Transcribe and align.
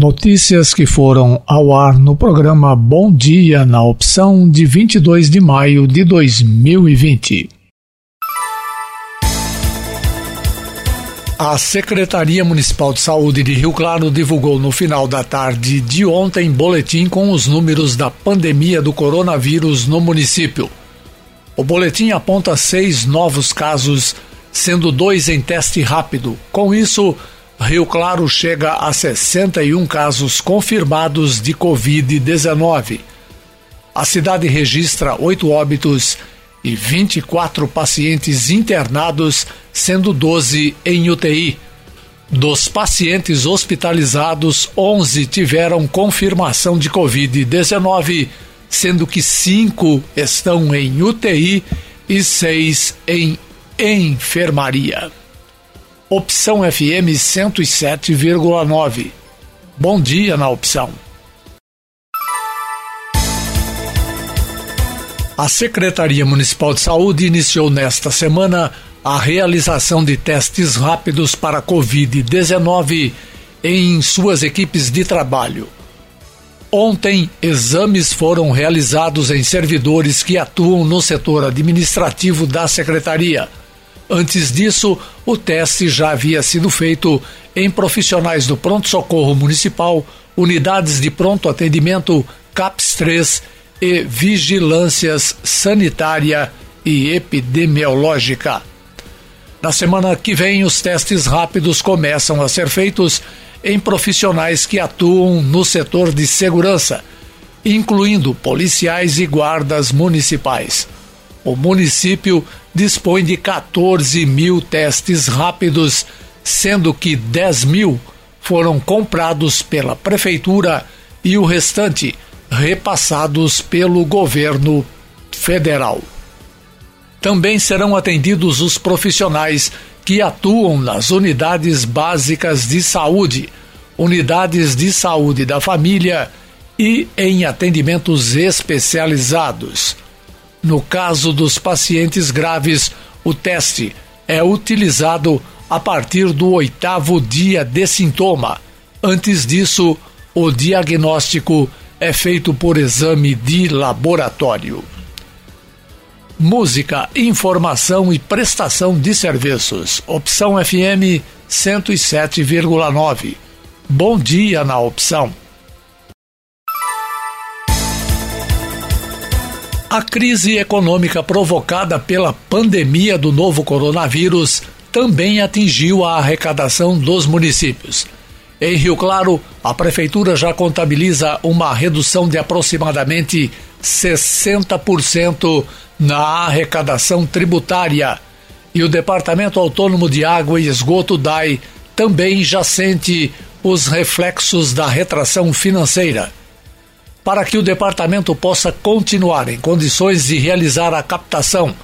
Notícias 0.00 0.72
que 0.72 0.86
foram 0.86 1.42
ao 1.44 1.74
ar 1.74 1.98
no 1.98 2.14
programa 2.14 2.76
Bom 2.76 3.12
Dia 3.12 3.66
na 3.66 3.82
opção 3.82 4.48
de 4.48 4.64
22 4.64 5.28
de 5.28 5.40
maio 5.40 5.88
de 5.88 6.04
2020. 6.04 7.48
A 11.36 11.58
Secretaria 11.58 12.44
Municipal 12.44 12.92
de 12.92 13.00
Saúde 13.00 13.42
de 13.42 13.52
Rio 13.54 13.72
Claro 13.72 14.08
divulgou 14.08 14.56
no 14.60 14.70
final 14.70 15.08
da 15.08 15.24
tarde 15.24 15.80
de 15.80 16.06
ontem 16.06 16.48
boletim 16.48 17.08
com 17.08 17.32
os 17.32 17.48
números 17.48 17.96
da 17.96 18.08
pandemia 18.08 18.80
do 18.80 18.92
coronavírus 18.92 19.88
no 19.88 20.00
município. 20.00 20.70
O 21.56 21.64
boletim 21.64 22.12
aponta 22.12 22.56
seis 22.56 23.04
novos 23.04 23.52
casos, 23.52 24.14
sendo 24.52 24.92
dois 24.92 25.28
em 25.28 25.40
teste 25.40 25.82
rápido. 25.82 26.38
Com 26.52 26.72
isso, 26.72 27.16
Rio 27.60 27.84
Claro 27.84 28.28
chega 28.28 28.74
a 28.74 28.92
61 28.92 29.84
casos 29.86 30.40
confirmados 30.40 31.40
de 31.40 31.52
Covid-19. 31.52 33.00
A 33.92 34.04
cidade 34.04 34.46
registra 34.46 35.20
oito 35.20 35.50
óbitos 35.50 36.16
e 36.62 36.76
24 36.76 37.66
pacientes 37.66 38.48
internados, 38.48 39.46
sendo 39.72 40.12
12 40.12 40.76
em 40.84 41.10
UTI. 41.10 41.58
Dos 42.30 42.68
pacientes 42.68 43.44
hospitalizados, 43.44 44.70
11 44.76 45.26
tiveram 45.26 45.86
confirmação 45.88 46.78
de 46.78 46.88
Covid-19, 46.88 48.28
sendo 48.70 49.06
que 49.06 49.20
cinco 49.20 50.02
estão 50.16 50.72
em 50.74 51.02
UTI 51.02 51.64
e 52.08 52.22
seis 52.22 52.94
em 53.06 53.36
enfermaria. 53.78 55.10
Opção 56.10 56.60
FM 56.60 57.12
107,9. 57.18 59.10
Bom 59.76 60.00
dia 60.00 60.38
na 60.38 60.48
opção. 60.48 60.88
A 65.36 65.46
Secretaria 65.50 66.24
Municipal 66.24 66.72
de 66.72 66.80
Saúde 66.80 67.26
iniciou 67.26 67.68
nesta 67.68 68.10
semana 68.10 68.72
a 69.04 69.18
realização 69.18 70.02
de 70.02 70.16
testes 70.16 70.76
rápidos 70.76 71.34
para 71.34 71.60
Covid-19 71.60 73.12
em 73.62 74.00
suas 74.00 74.42
equipes 74.42 74.90
de 74.90 75.04
trabalho. 75.04 75.68
Ontem, 76.72 77.28
exames 77.42 78.14
foram 78.14 78.50
realizados 78.50 79.30
em 79.30 79.42
servidores 79.42 80.22
que 80.22 80.38
atuam 80.38 80.86
no 80.86 81.02
setor 81.02 81.44
administrativo 81.44 82.46
da 82.46 82.66
Secretaria 82.66 83.46
Antes 84.10 84.50
disso, 84.50 84.98
o 85.28 85.36
teste 85.36 85.90
já 85.90 86.12
havia 86.12 86.42
sido 86.42 86.70
feito 86.70 87.22
em 87.54 87.70
profissionais 87.70 88.46
do 88.46 88.56
pronto-socorro 88.56 89.34
municipal, 89.34 90.02
unidades 90.34 91.02
de 91.02 91.10
pronto 91.10 91.50
atendimento, 91.50 92.24
CAPS 92.54 92.94
3 92.94 93.42
e 93.78 94.04
vigilâncias 94.04 95.36
sanitária 95.44 96.50
e 96.82 97.10
epidemiológica. 97.10 98.62
Na 99.60 99.70
semana 99.70 100.16
que 100.16 100.34
vem, 100.34 100.64
os 100.64 100.80
testes 100.80 101.26
rápidos 101.26 101.82
começam 101.82 102.40
a 102.40 102.48
ser 102.48 102.70
feitos 102.70 103.20
em 103.62 103.78
profissionais 103.78 104.64
que 104.64 104.80
atuam 104.80 105.42
no 105.42 105.62
setor 105.62 106.10
de 106.10 106.26
segurança, 106.26 107.04
incluindo 107.62 108.34
policiais 108.34 109.18
e 109.18 109.26
guardas 109.26 109.92
municipais. 109.92 110.88
O 111.48 111.56
município 111.56 112.44
dispõe 112.74 113.24
de 113.24 113.34
14 113.34 114.26
mil 114.26 114.60
testes 114.60 115.28
rápidos, 115.28 116.04
sendo 116.44 116.92
que 116.92 117.16
10 117.16 117.64
mil 117.64 117.98
foram 118.38 118.78
comprados 118.78 119.62
pela 119.62 119.96
Prefeitura 119.96 120.84
e 121.24 121.38
o 121.38 121.46
restante 121.46 122.14
repassados 122.50 123.62
pelo 123.62 124.04
governo 124.04 124.84
federal. 125.32 126.02
Também 127.18 127.58
serão 127.58 127.96
atendidos 127.96 128.60
os 128.60 128.76
profissionais 128.76 129.72
que 130.04 130.20
atuam 130.20 130.78
nas 130.78 131.10
unidades 131.10 131.86
básicas 131.86 132.68
de 132.68 132.82
saúde, 132.82 133.48
unidades 133.96 134.76
de 134.76 134.92
saúde 134.92 135.46
da 135.46 135.62
família 135.62 136.30
e 136.78 137.08
em 137.16 137.46
atendimentos 137.46 138.36
especializados. 138.36 139.96
No 140.62 140.80
caso 140.80 141.32
dos 141.32 141.58
pacientes 141.58 142.30
graves, 142.30 142.90
o 143.24 143.32
teste 143.32 143.94
é 144.26 144.42
utilizado 144.42 145.40
a 145.70 145.78
partir 145.78 146.32
do 146.32 146.50
oitavo 146.52 147.20
dia 147.20 147.64
de 147.64 147.86
sintoma. 147.86 148.60
Antes 149.02 149.46
disso, 149.46 149.96
o 150.34 150.50
diagnóstico 150.50 151.70
é 152.00 152.12
feito 152.12 152.52
por 152.54 152.76
exame 152.76 153.34
de 153.34 153.68
laboratório. 153.68 154.82
Música, 156.38 157.08
informação 157.16 158.12
e 158.12 158.18
prestação 158.18 158.98
de 158.98 159.14
serviços. 159.14 160.00
Opção 160.06 160.62
FM 160.64 161.22
107,9. 161.50 163.36
Bom 163.88 164.18
dia 164.18 164.64
na 164.64 164.78
opção. 164.78 165.34
A 169.90 170.02
crise 170.02 170.58
econômica 170.58 171.22
provocada 171.22 171.98
pela 171.98 172.34
pandemia 172.34 173.16
do 173.16 173.32
novo 173.32 173.64
coronavírus 173.64 174.62
também 174.92 175.40
atingiu 175.40 176.04
a 176.04 176.18
arrecadação 176.18 176.98
dos 176.98 177.24
municípios. 177.24 178.06
Em 178.60 178.76
Rio 178.76 178.94
Claro, 178.98 179.40
a 179.64 179.72
prefeitura 179.72 180.36
já 180.36 180.52
contabiliza 180.52 181.40
uma 181.42 181.72
redução 181.72 182.28
de 182.28 182.36
aproximadamente 182.36 183.50
60% 183.82 185.64
na 185.98 186.18
arrecadação 186.18 187.24
tributária. 187.24 188.18
E 188.74 188.82
o 188.82 188.90
Departamento 188.90 189.58
Autônomo 189.58 190.10
de 190.10 190.22
Água 190.22 190.60
e 190.60 190.66
Esgoto 190.66 191.16
DAI 191.16 191.58
também 191.96 192.44
já 192.44 192.62
sente 192.62 193.32
os 193.62 193.86
reflexos 193.86 194.74
da 194.74 194.86
retração 194.86 195.50
financeira 195.50 196.30
para 197.24 197.44
que 197.44 197.58
o 197.58 197.62
departamento 197.62 198.34
possa 198.34 198.72
continuar 198.72 199.48
em 199.48 199.58
condições 199.58 200.26
de 200.26 200.38
realizar 200.38 200.94
a 200.94 201.02
captação, 201.02 201.74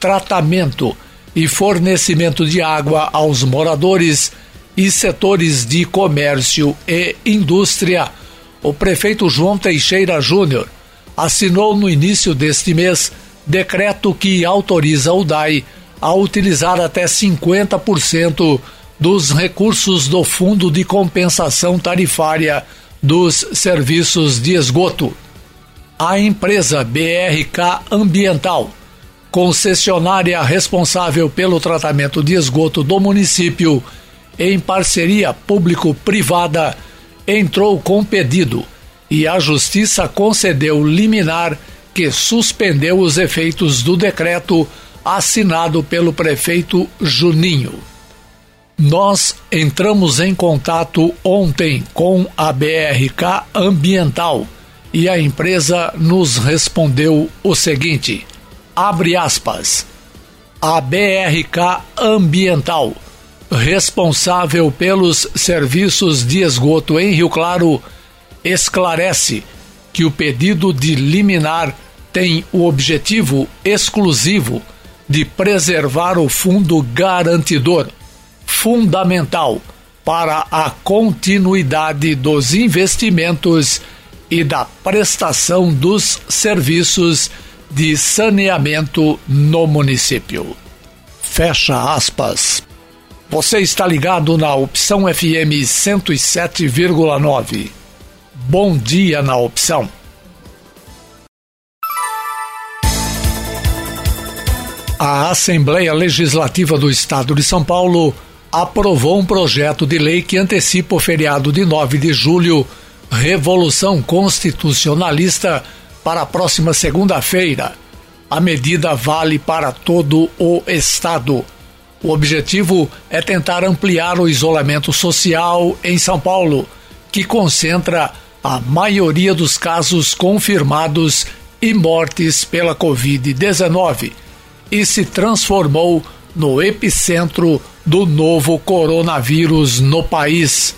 tratamento 0.00 0.96
e 1.34 1.46
fornecimento 1.46 2.46
de 2.46 2.62
água 2.62 3.10
aos 3.12 3.42
moradores 3.42 4.32
e 4.76 4.90
setores 4.90 5.66
de 5.66 5.84
comércio 5.84 6.76
e 6.88 7.16
indústria. 7.24 8.10
O 8.62 8.72
prefeito 8.72 9.28
João 9.28 9.58
Teixeira 9.58 10.20
Júnior 10.20 10.68
assinou 11.16 11.76
no 11.76 11.88
início 11.88 12.34
deste 12.34 12.74
mês 12.74 13.12
decreto 13.46 14.14
que 14.14 14.44
autoriza 14.44 15.12
o 15.12 15.24
DAI 15.24 15.64
a 16.00 16.12
utilizar 16.14 16.80
até 16.80 17.04
50% 17.04 18.60
dos 18.98 19.30
recursos 19.30 20.08
do 20.08 20.24
Fundo 20.24 20.70
de 20.70 20.84
Compensação 20.84 21.78
Tarifária 21.78 22.64
dos 23.02 23.46
serviços 23.52 24.40
de 24.40 24.54
esgoto. 24.54 25.16
A 25.98 26.18
empresa 26.18 26.84
BRK 26.84 27.80
Ambiental, 27.90 28.70
concessionária 29.30 30.42
responsável 30.42 31.28
pelo 31.30 31.60
tratamento 31.60 32.22
de 32.22 32.34
esgoto 32.34 32.82
do 32.82 33.00
município, 33.00 33.82
em 34.38 34.58
parceria 34.58 35.32
público-privada, 35.32 36.76
entrou 37.26 37.80
com 37.80 38.04
pedido 38.04 38.64
e 39.10 39.26
a 39.26 39.38
Justiça 39.38 40.06
concedeu 40.08 40.86
liminar 40.86 41.58
que 41.94 42.10
suspendeu 42.10 42.98
os 42.98 43.16
efeitos 43.16 43.82
do 43.82 43.96
decreto 43.96 44.68
assinado 45.04 45.82
pelo 45.82 46.12
prefeito 46.12 46.88
Juninho. 47.00 47.72
Nós 48.78 49.34
entramos 49.50 50.20
em 50.20 50.34
contato 50.34 51.14
ontem 51.24 51.82
com 51.94 52.26
a 52.36 52.52
BRK 52.52 53.44
Ambiental 53.54 54.46
e 54.92 55.08
a 55.08 55.18
empresa 55.18 55.94
nos 55.96 56.36
respondeu 56.36 57.30
o 57.42 57.54
seguinte: 57.54 58.26
abre 58.74 59.16
aspas. 59.16 59.86
A 60.60 60.78
BRK 60.78 61.84
Ambiental, 61.96 62.92
responsável 63.50 64.70
pelos 64.70 65.26
serviços 65.34 66.26
de 66.26 66.42
esgoto 66.42 67.00
em 67.00 67.12
Rio 67.12 67.30
Claro, 67.30 67.82
esclarece 68.44 69.42
que 69.90 70.04
o 70.04 70.10
pedido 70.10 70.70
de 70.70 70.94
liminar 70.94 71.74
tem 72.12 72.44
o 72.52 72.66
objetivo 72.66 73.48
exclusivo 73.64 74.60
de 75.08 75.24
preservar 75.24 76.18
o 76.18 76.28
fundo 76.28 76.82
garantidor 76.92 77.88
fundamental 78.66 79.62
para 80.04 80.44
a 80.50 80.72
continuidade 80.82 82.16
dos 82.16 82.52
investimentos 82.52 83.80
e 84.28 84.42
da 84.42 84.64
prestação 84.64 85.72
dos 85.72 86.20
serviços 86.28 87.30
de 87.70 87.96
saneamento 87.96 89.20
no 89.28 89.68
município. 89.68 90.56
Fecha 91.22 91.94
aspas. 91.94 92.60
Você 93.30 93.60
está 93.60 93.86
ligado 93.86 94.36
na 94.36 94.52
Opção 94.56 95.02
FM 95.02 95.62
107,9. 95.62 97.70
Bom 98.34 98.76
dia 98.76 99.22
na 99.22 99.36
Opção. 99.36 99.88
A 104.98 105.30
Assembleia 105.30 105.94
Legislativa 105.94 106.76
do 106.76 106.90
Estado 106.90 107.32
de 107.32 107.44
São 107.44 107.62
Paulo 107.62 108.12
aprovou 108.50 109.18
um 109.18 109.24
projeto 109.24 109.86
de 109.86 109.98
lei 109.98 110.22
que 110.22 110.36
antecipa 110.36 110.96
o 110.96 111.00
feriado 111.00 111.52
de 111.52 111.64
9 111.64 111.98
de 111.98 112.12
julho, 112.12 112.66
Revolução 113.10 114.02
Constitucionalista, 114.02 115.62
para 116.02 116.22
a 116.22 116.26
próxima 116.26 116.72
segunda-feira. 116.72 117.74
A 118.30 118.40
medida 118.40 118.94
vale 118.94 119.38
para 119.38 119.72
todo 119.72 120.28
o 120.38 120.62
Estado. 120.66 121.44
O 122.02 122.12
objetivo 122.12 122.90
é 123.08 123.20
tentar 123.20 123.64
ampliar 123.64 124.18
o 124.20 124.28
isolamento 124.28 124.92
social 124.92 125.76
em 125.82 125.98
São 125.98 126.18
Paulo, 126.18 126.68
que 127.10 127.24
concentra 127.24 128.12
a 128.42 128.60
maioria 128.60 129.34
dos 129.34 129.58
casos 129.58 130.14
confirmados 130.14 131.26
e 131.60 131.74
mortes 131.74 132.44
pela 132.44 132.74
Covid-19 132.74 134.12
e 134.70 134.84
se 134.84 135.04
transformou 135.04 136.02
no 136.34 136.62
epicentro 136.62 137.60
do 137.86 138.04
novo 138.04 138.58
coronavírus 138.58 139.78
no 139.78 140.02
país. 140.02 140.74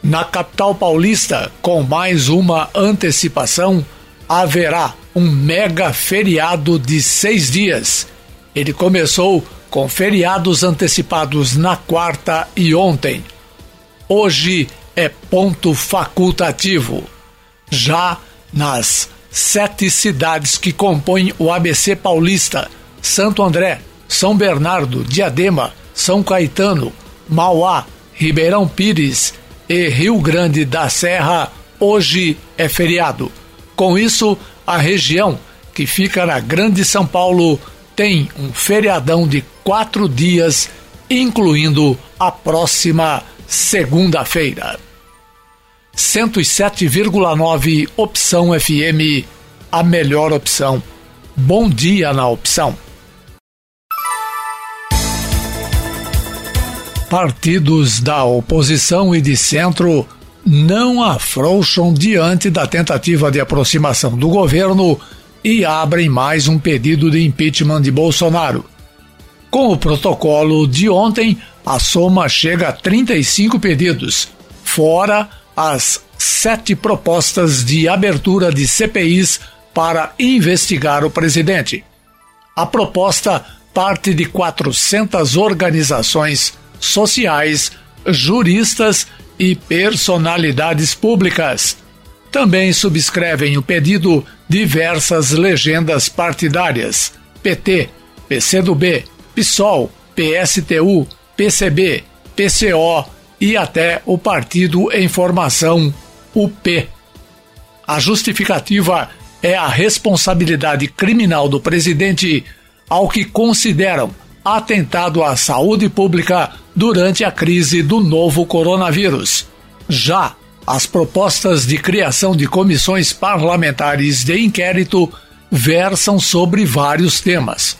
Na 0.00 0.24
capital 0.24 0.74
paulista, 0.74 1.50
com 1.60 1.82
mais 1.82 2.28
uma 2.28 2.70
antecipação, 2.72 3.84
haverá 4.28 4.94
um 5.14 5.28
mega 5.28 5.92
feriado 5.92 6.78
de 6.78 7.02
seis 7.02 7.50
dias. 7.50 8.06
Ele 8.54 8.72
começou 8.72 9.44
com 9.68 9.88
feriados 9.88 10.62
antecipados 10.62 11.56
na 11.56 11.76
quarta 11.76 12.48
e 12.54 12.74
ontem. 12.74 13.24
Hoje 14.08 14.68
é 14.94 15.08
ponto 15.08 15.74
facultativo. 15.74 17.02
Já 17.70 18.16
nas 18.52 19.08
sete 19.30 19.90
cidades 19.90 20.56
que 20.56 20.72
compõem 20.72 21.34
o 21.38 21.52
ABC 21.52 21.96
paulista: 21.96 22.70
Santo 23.02 23.42
André, 23.42 23.80
São 24.06 24.36
Bernardo, 24.36 25.04
Diadema, 25.04 25.74
São 25.98 26.22
Caetano, 26.22 26.92
Mauá, 27.28 27.84
Ribeirão 28.14 28.68
Pires 28.68 29.34
e 29.68 29.88
Rio 29.88 30.20
Grande 30.20 30.64
da 30.64 30.88
Serra, 30.88 31.50
hoje 31.80 32.38
é 32.56 32.68
feriado. 32.68 33.32
Com 33.74 33.98
isso, 33.98 34.38
a 34.64 34.78
região 34.78 35.36
que 35.74 35.86
fica 35.86 36.24
na 36.24 36.38
Grande 36.38 36.84
São 36.84 37.04
Paulo 37.04 37.60
tem 37.96 38.28
um 38.38 38.52
feriadão 38.52 39.26
de 39.26 39.42
quatro 39.64 40.08
dias, 40.08 40.70
incluindo 41.10 41.98
a 42.18 42.30
próxima 42.30 43.24
segunda-feira. 43.48 44.78
107,9 45.96 47.88
Opção 47.96 48.58
FM, 48.58 49.26
a 49.70 49.82
melhor 49.82 50.32
opção. 50.32 50.80
Bom 51.36 51.68
dia 51.68 52.12
na 52.12 52.28
opção. 52.28 52.78
Partidos 57.08 58.00
da 58.00 58.22
oposição 58.24 59.14
e 59.14 59.20
de 59.22 59.34
centro 59.34 60.06
não 60.44 61.02
afrouxam 61.02 61.92
diante 61.94 62.50
da 62.50 62.66
tentativa 62.66 63.30
de 63.30 63.40
aproximação 63.40 64.14
do 64.14 64.28
governo 64.28 65.00
e 65.42 65.64
abrem 65.64 66.10
mais 66.10 66.48
um 66.48 66.58
pedido 66.58 67.10
de 67.10 67.24
impeachment 67.24 67.80
de 67.80 67.90
Bolsonaro. 67.90 68.62
Com 69.50 69.72
o 69.72 69.76
protocolo 69.78 70.68
de 70.68 70.90
ontem, 70.90 71.38
a 71.64 71.78
soma 71.78 72.28
chega 72.28 72.68
a 72.68 72.72
35 72.72 73.58
pedidos, 73.58 74.28
fora 74.62 75.30
as 75.56 76.02
sete 76.18 76.76
propostas 76.76 77.64
de 77.64 77.88
abertura 77.88 78.52
de 78.52 78.68
CPIs 78.68 79.40
para 79.72 80.12
investigar 80.18 81.06
o 81.06 81.10
presidente. 81.10 81.82
A 82.54 82.66
proposta 82.66 83.42
parte 83.72 84.12
de 84.12 84.26
400 84.26 85.36
organizações 85.36 86.52
sociais, 86.80 87.72
juristas 88.06 89.06
e 89.38 89.54
personalidades 89.54 90.94
públicas 90.94 91.76
também 92.30 92.72
subscrevem 92.72 93.56
o 93.56 93.62
pedido 93.62 94.24
diversas 94.48 95.30
legendas 95.30 96.08
partidárias: 96.08 97.12
PT, 97.42 97.88
PCdoB, 98.28 99.04
PSOL, 99.34 99.90
PSTU, 100.14 101.06
PCB, 101.36 102.04
PCO 102.36 103.08
e 103.40 103.56
até 103.56 104.02
o 104.04 104.18
Partido 104.18 104.92
em 104.92 105.08
Formação, 105.08 105.92
UP. 106.34 106.88
A 107.86 107.98
justificativa 107.98 109.08
é 109.42 109.54
a 109.54 109.68
responsabilidade 109.68 110.88
criminal 110.88 111.48
do 111.48 111.60
presidente 111.60 112.44
ao 112.88 113.08
que 113.08 113.24
consideram 113.24 114.14
atentado 114.44 115.22
à 115.22 115.36
saúde 115.36 115.88
pública 115.88 116.52
durante 116.78 117.24
a 117.24 117.32
crise 117.32 117.82
do 117.82 117.98
novo 117.98 118.46
coronavírus. 118.46 119.48
Já 119.88 120.36
as 120.64 120.86
propostas 120.86 121.66
de 121.66 121.76
criação 121.76 122.36
de 122.36 122.46
comissões 122.46 123.12
parlamentares 123.12 124.22
de 124.22 124.38
inquérito 124.38 125.12
versam 125.50 126.20
sobre 126.20 126.64
vários 126.64 127.20
temas. 127.20 127.76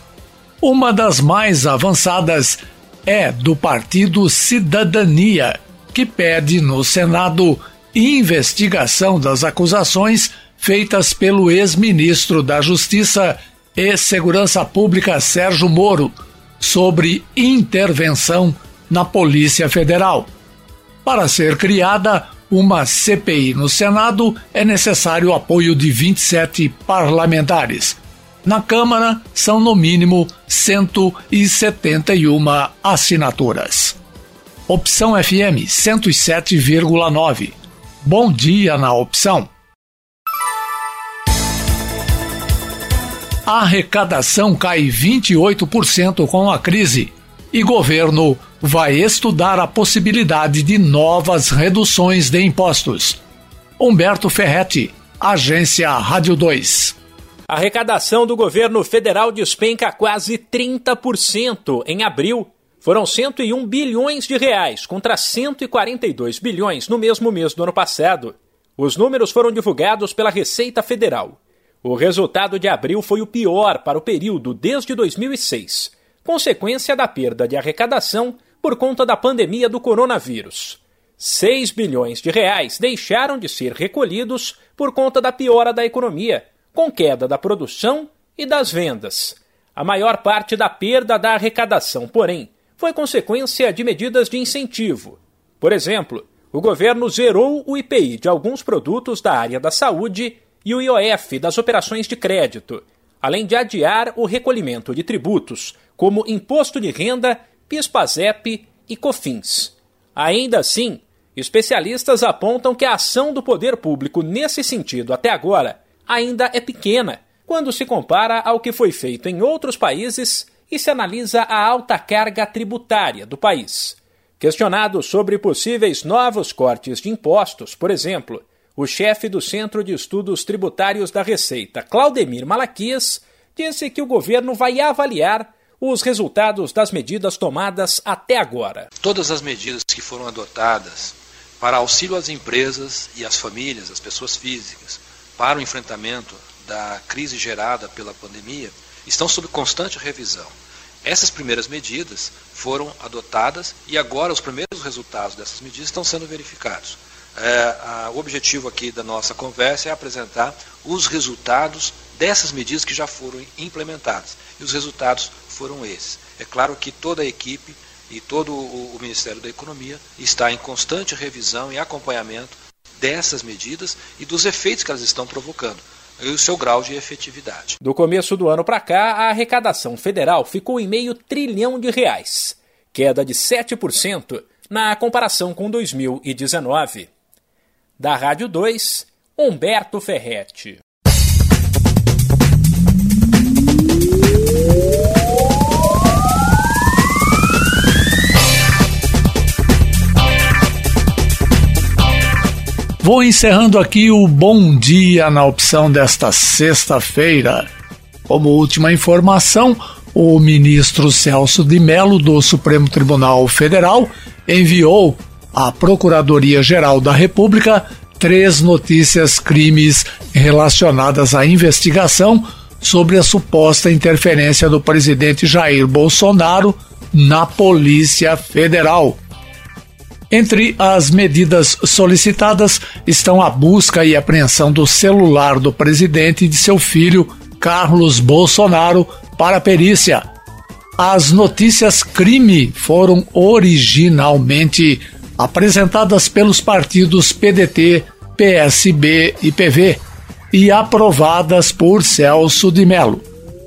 Uma 0.61 0.91
das 0.91 1.21
mais 1.21 1.65
avançadas 1.65 2.57
é 3.05 3.31
do 3.31 3.55
Partido 3.55 4.29
Cidadania, 4.29 5.57
que 5.93 6.05
pede 6.05 6.59
no 6.59 6.83
Senado 6.83 7.57
investigação 7.95 9.17
das 9.17 9.45
acusações 9.45 10.31
feitas 10.57 11.13
pelo 11.13 11.49
ex-ministro 11.49 12.43
da 12.43 12.59
Justiça 12.59 13.37
e 13.77 13.95
Segurança 13.95 14.65
Pública 14.65 15.21
Sérgio 15.21 15.69
Moro 15.69 16.11
sobre 16.59 17.23
intervenção 17.37 18.53
na 18.89 19.05
Polícia 19.05 19.69
Federal. 19.69 20.25
Para 21.03 21.27
ser 21.27 21.57
criada 21.57 22.27
uma 22.51 22.85
CPI 22.85 23.53
no 23.53 23.69
Senado, 23.69 24.35
é 24.53 24.65
necessário 24.65 25.29
o 25.29 25.33
apoio 25.33 25.75
de 25.75 25.91
27 25.91 26.69
parlamentares. 26.87 27.97
Na 28.45 28.61
Câmara, 28.61 29.21
são 29.33 29.59
no 29.59 29.75
mínimo 29.75 30.27
171 30.47 32.43
assinaturas. 32.83 33.95
Opção 34.67 35.11
FM 35.21 35.65
107,9. 35.67 37.53
Bom 38.03 38.31
dia 38.31 38.77
na 38.77 38.93
opção. 38.93 39.49
A 43.45 43.61
arrecadação 43.61 44.55
cai 44.55 44.83
28% 44.83 46.27
com 46.27 46.51
a 46.51 46.59
crise 46.59 47.11
e 47.51 47.63
governo 47.63 48.37
vai 48.61 48.95
estudar 48.95 49.59
a 49.59 49.67
possibilidade 49.67 50.61
de 50.63 50.77
novas 50.77 51.49
reduções 51.49 52.29
de 52.29 52.41
impostos. 52.41 53.21
Humberto 53.79 54.29
Ferretti, 54.29 54.93
Agência 55.19 55.89
Rádio 55.91 56.35
2. 56.35 56.95
A 57.47 57.55
arrecadação 57.55 58.27
do 58.27 58.35
governo 58.35 58.83
federal 58.83 59.31
despenca 59.31 59.91
quase 59.91 60.37
30% 60.37 61.83
em 61.87 62.03
abril. 62.03 62.47
Foram 62.79 63.05
101 63.05 63.65
bilhões 63.65 64.27
de 64.27 64.37
reais 64.37 64.85
contra 64.85 65.17
142 65.17 66.39
bilhões 66.39 66.87
no 66.87 66.97
mesmo 66.97 67.31
mês 67.31 67.53
do 67.53 67.63
ano 67.63 67.73
passado. 67.73 68.35
Os 68.77 68.95
números 68.95 69.31
foram 69.31 69.51
divulgados 69.51 70.13
pela 70.13 70.29
Receita 70.29 70.83
Federal. 70.83 71.41
O 71.81 71.95
resultado 71.95 72.59
de 72.59 72.67
abril 72.67 73.01
foi 73.01 73.21
o 73.21 73.27
pior 73.27 73.79
para 73.79 73.97
o 73.97 74.01
período 74.01 74.53
desde 74.53 74.93
2006, 74.93 75.91
consequência 76.23 76.95
da 76.95 77.07
perda 77.07 77.47
de 77.47 77.55
arrecadação 77.55 78.37
por 78.61 78.75
conta 78.75 79.05
da 79.05 79.15
pandemia 79.15 79.69
do 79.69 79.79
coronavírus. 79.79 80.79
6 81.17 81.71
bilhões 81.71 82.21
de 82.21 82.31
reais 82.31 82.77
deixaram 82.79 83.37
de 83.37 83.49
ser 83.49 83.73
recolhidos 83.73 84.57
por 84.75 84.93
conta 84.93 85.19
da 85.21 85.31
piora 85.31 85.73
da 85.73 85.85
economia, 85.85 86.45
com 86.73 86.89
queda 86.89 87.27
da 87.27 87.37
produção 87.37 88.09
e 88.37 88.45
das 88.45 88.71
vendas. 88.71 89.35
A 89.75 89.83
maior 89.83 90.17
parte 90.17 90.55
da 90.55 90.69
perda 90.69 91.17
da 91.17 91.33
arrecadação, 91.33 92.07
porém, 92.07 92.49
foi 92.77 92.93
consequência 92.93 93.73
de 93.73 93.83
medidas 93.83 94.29
de 94.29 94.37
incentivo. 94.37 95.19
Por 95.59 95.73
exemplo, 95.73 96.25
o 96.51 96.61
governo 96.61 97.09
zerou 97.09 97.63
o 97.67 97.77
IPI 97.77 98.17
de 98.17 98.29
alguns 98.29 98.63
produtos 98.63 99.19
da 99.21 99.33
área 99.33 99.59
da 99.59 99.69
saúde 99.69 100.37
e 100.63 100.73
o 100.73 100.81
IOF 100.81 101.37
das 101.37 101.57
operações 101.57 102.07
de 102.07 102.15
crédito, 102.15 102.81
além 103.21 103.45
de 103.45 103.55
adiar 103.55 104.13
o 104.15 104.25
recolhimento 104.25 104.95
de 104.95 105.03
tributos, 105.03 105.75
como 105.97 106.23
imposto 106.25 106.79
de 106.79 106.91
renda 106.91 107.39
PIS/PASEP 107.69 108.67
e 108.89 108.97
COFINS. 108.97 109.77
Ainda 110.15 110.59
assim, 110.59 110.99
especialistas 111.35 112.23
apontam 112.23 112.75
que 112.75 112.83
a 112.83 112.95
ação 112.95 113.31
do 113.31 113.41
poder 113.41 113.77
público 113.77 114.21
nesse 114.21 114.63
sentido 114.63 115.13
até 115.13 115.29
agora 115.29 115.81
ainda 116.05 116.49
é 116.53 116.59
pequena 116.59 117.21
quando 117.45 117.71
se 117.71 117.85
compara 117.85 118.39
ao 118.39 118.59
que 118.59 118.71
foi 118.71 118.91
feito 118.91 119.29
em 119.29 119.41
outros 119.41 119.77
países 119.77 120.47
e 120.69 120.77
se 120.77 120.89
analisa 120.89 121.43
a 121.43 121.65
alta 121.65 121.97
carga 121.97 122.45
tributária 122.45 123.25
do 123.25 123.37
país. 123.37 123.95
Questionado 124.37 125.01
sobre 125.01 125.37
possíveis 125.37 126.03
novos 126.03 126.51
cortes 126.51 126.99
de 126.99 127.09
impostos, 127.09 127.75
por 127.75 127.91
exemplo, 127.91 128.43
o 128.75 128.87
chefe 128.87 129.27
do 129.27 129.41
Centro 129.41 129.83
de 129.83 129.93
Estudos 129.93 130.43
Tributários 130.43 131.11
da 131.11 131.21
Receita, 131.21 131.83
Claudemir 131.83 132.45
Malaquias, 132.45 133.21
disse 133.55 133.89
que 133.89 134.01
o 134.01 134.05
governo 134.05 134.53
vai 134.53 134.79
avaliar 134.79 135.53
os 135.79 136.01
resultados 136.01 136.73
das 136.73 136.91
medidas 136.91 137.37
tomadas 137.37 138.01
até 138.03 138.37
agora. 138.37 138.89
Todas 139.01 139.31
as 139.31 139.41
medidas 139.41 139.83
que 139.83 140.01
foram 140.01 140.27
adotadas 140.27 141.13
para 141.59 141.77
auxílio 141.77 142.15
às 142.15 142.29
empresas 142.29 143.09
e 143.15 143.25
às 143.25 143.35
famílias, 143.35 143.91
às 143.91 143.99
pessoas 143.99 144.35
físicas, 144.35 144.99
para 145.37 145.57
o 145.57 145.61
enfrentamento 145.61 146.35
da 146.67 147.01
crise 147.07 147.37
gerada 147.37 147.87
pela 147.89 148.13
pandemia, 148.13 148.71
estão 149.07 149.27
sob 149.27 149.47
constante 149.47 149.97
revisão. 149.97 150.47
Essas 151.03 151.29
primeiras 151.29 151.67
medidas 151.67 152.31
foram 152.53 152.93
adotadas 152.99 153.73
e 153.87 153.97
agora 153.97 154.33
os 154.33 154.41
primeiros 154.41 154.83
resultados 154.83 155.35
dessas 155.35 155.61
medidas 155.61 155.87
estão 155.87 156.03
sendo 156.03 156.27
verificados. 156.27 156.97
É, 157.37 157.77
a, 157.83 158.11
o 158.13 158.19
objetivo 158.19 158.67
aqui 158.67 158.91
da 158.91 159.03
nossa 159.03 159.33
conversa 159.33 159.87
é 159.87 159.91
apresentar 159.91 160.53
os 160.83 161.07
resultados 161.07 161.93
dessas 162.19 162.51
medidas 162.51 162.83
que 162.83 162.93
já 162.93 163.07
foram 163.07 163.41
implementadas. 163.57 164.37
E 164.59 164.63
os 164.63 164.73
resultados 164.73 165.31
foram 165.47 165.85
esses. 165.85 166.19
É 166.37 166.43
claro 166.45 166.75
que 166.75 166.91
toda 166.91 167.23
a 167.23 167.25
equipe 167.25 167.73
e 168.11 168.19
todo 168.19 168.53
o, 168.53 168.97
Ministério 169.01 169.41
da 169.41 169.47
Economia 169.47 169.97
está 170.19 170.51
em 170.51 170.57
constante 170.57 171.15
revisão 171.15 171.71
e 171.71 171.79
acompanhamento 171.79 172.57
dessas 172.99 173.41
medidas 173.41 173.95
e 174.19 174.25
dos 174.25 174.45
efeitos 174.45 174.83
que 174.83 174.91
elas 174.91 175.01
estão 175.01 175.25
provocando 175.25 175.79
e 176.21 176.27
o 176.27 176.37
seu 176.37 176.57
grau 176.57 176.83
de 176.83 176.95
efetividade. 176.95 177.77
Do 177.79 177.93
começo 177.93 178.35
do 178.35 178.49
ano 178.49 178.63
para 178.63 178.81
cá, 178.81 179.13
a 179.13 179.29
arrecadação 179.29 179.95
federal 179.95 180.43
ficou 180.43 180.77
em 180.77 180.87
meio 180.87 181.13
trilhão 181.13 181.79
de 181.79 181.89
reais, 181.89 182.57
queda 182.91 183.23
de 183.23 183.33
7% 183.33 184.43
na 184.69 184.93
comparação 184.97 185.53
com 185.53 185.71
2019. 185.71 187.09
Da 187.97 188.17
Rádio 188.17 188.49
2, 188.49 189.07
Humberto 189.37 190.01
Ferretti. 190.01 190.79
Vou 203.09 203.23
encerrando 203.23 203.79
aqui 203.79 204.11
o 204.11 204.27
bom 204.27 204.75
dia 204.75 205.31
na 205.31 205.43
opção 205.43 205.91
desta 205.91 206.31
sexta-feira. 206.31 207.65
Como 208.21 208.49
última 208.49 208.93
informação, 208.93 209.75
o 210.13 210.39
ministro 210.39 211.11
Celso 211.11 211.63
de 211.63 211.79
Mello 211.79 212.19
do 212.19 212.39
Supremo 212.39 212.87
Tribunal 212.87 213.47
Federal 213.47 214.07
enviou 214.47 215.17
à 215.51 215.71
Procuradoria-Geral 215.71 217.01
da 217.01 217.11
República 217.11 217.83
três 218.19 218.61
notícias 218.61 219.39
crimes 219.39 220.05
relacionadas 220.31 221.33
à 221.33 221.43
investigação 221.47 222.45
sobre 222.79 223.17
a 223.17 223.23
suposta 223.23 223.91
interferência 223.91 224.69
do 224.69 224.79
presidente 224.79 225.47
Jair 225.47 225.87
Bolsonaro 225.87 226.77
na 227.11 227.47
Polícia 227.47 228.37
Federal. 228.37 229.17
Entre 230.31 230.75
as 230.77 231.09
medidas 231.09 231.75
solicitadas 231.83 232.79
estão 233.07 233.41
a 233.41 233.49
busca 233.49 234.05
e 234.05 234.15
apreensão 234.15 234.71
do 234.71 234.85
celular 234.85 235.59
do 235.59 235.73
presidente 235.73 236.45
e 236.45 236.47
de 236.47 236.55
seu 236.55 236.77
filho, 236.77 237.27
Carlos 237.59 238.19
Bolsonaro, 238.19 239.07
para 239.37 239.59
perícia. 239.59 240.21
As 240.95 241.31
notícias 241.31 242.03
crime 242.03 242.71
foram 242.75 243.25
originalmente 243.33 244.99
apresentadas 245.37 246.29
pelos 246.29 246.61
partidos 246.61 247.31
PDT, 247.31 248.03
PSB 248.37 249.35
e 249.41 249.51
PV 249.51 249.97
e 250.53 250.69
aprovadas 250.69 251.71
por 251.71 252.03
Celso 252.03 252.71
de 252.71 252.85
Mello. 252.85 253.21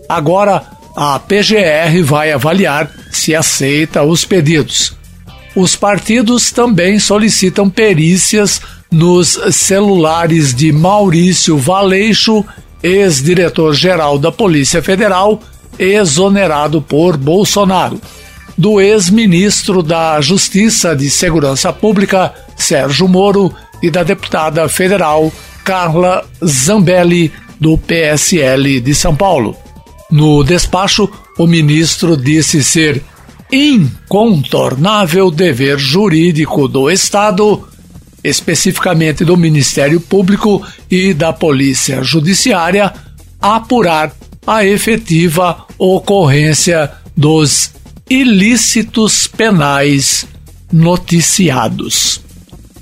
Agora, 0.08 0.62
a 0.94 1.18
PGR 1.18 2.02
vai 2.04 2.30
avaliar 2.30 2.90
se 3.10 3.34
aceita 3.34 4.02
os 4.02 4.24
pedidos. 4.24 5.01
Os 5.54 5.76
partidos 5.76 6.50
também 6.50 6.98
solicitam 6.98 7.68
perícias 7.68 8.60
nos 8.90 9.38
celulares 9.50 10.54
de 10.54 10.72
Maurício 10.72 11.58
Valeixo, 11.58 12.44
ex-diretor-geral 12.82 14.18
da 14.18 14.32
Polícia 14.32 14.82
Federal, 14.82 15.40
exonerado 15.78 16.80
por 16.80 17.16
Bolsonaro, 17.16 18.00
do 18.56 18.80
ex-ministro 18.80 19.82
da 19.82 20.20
Justiça 20.20 20.94
de 20.94 21.10
Segurança 21.10 21.72
Pública, 21.72 22.32
Sérgio 22.56 23.08
Moro, 23.08 23.54
e 23.82 23.90
da 23.90 24.04
deputada 24.04 24.68
federal 24.68 25.32
Carla 25.64 26.24
Zambelli, 26.44 27.32
do 27.60 27.76
PSL 27.76 28.80
de 28.80 28.94
São 28.94 29.14
Paulo. 29.14 29.56
No 30.10 30.42
despacho, 30.42 31.08
o 31.38 31.46
ministro 31.46 32.16
disse 32.16 32.62
ser 32.62 33.02
incontornável 33.52 35.30
dever 35.30 35.78
jurídico 35.78 36.66
do 36.66 36.90
Estado, 36.90 37.68
especificamente 38.24 39.26
do 39.26 39.36
Ministério 39.36 40.00
Público 40.00 40.66
e 40.90 41.12
da 41.12 41.34
Polícia 41.34 42.02
Judiciária, 42.02 42.94
apurar 43.38 44.14
a 44.46 44.64
efetiva 44.64 45.66
ocorrência 45.78 46.90
dos 47.14 47.70
ilícitos 48.08 49.26
penais 49.26 50.26
noticiados. 50.72 52.22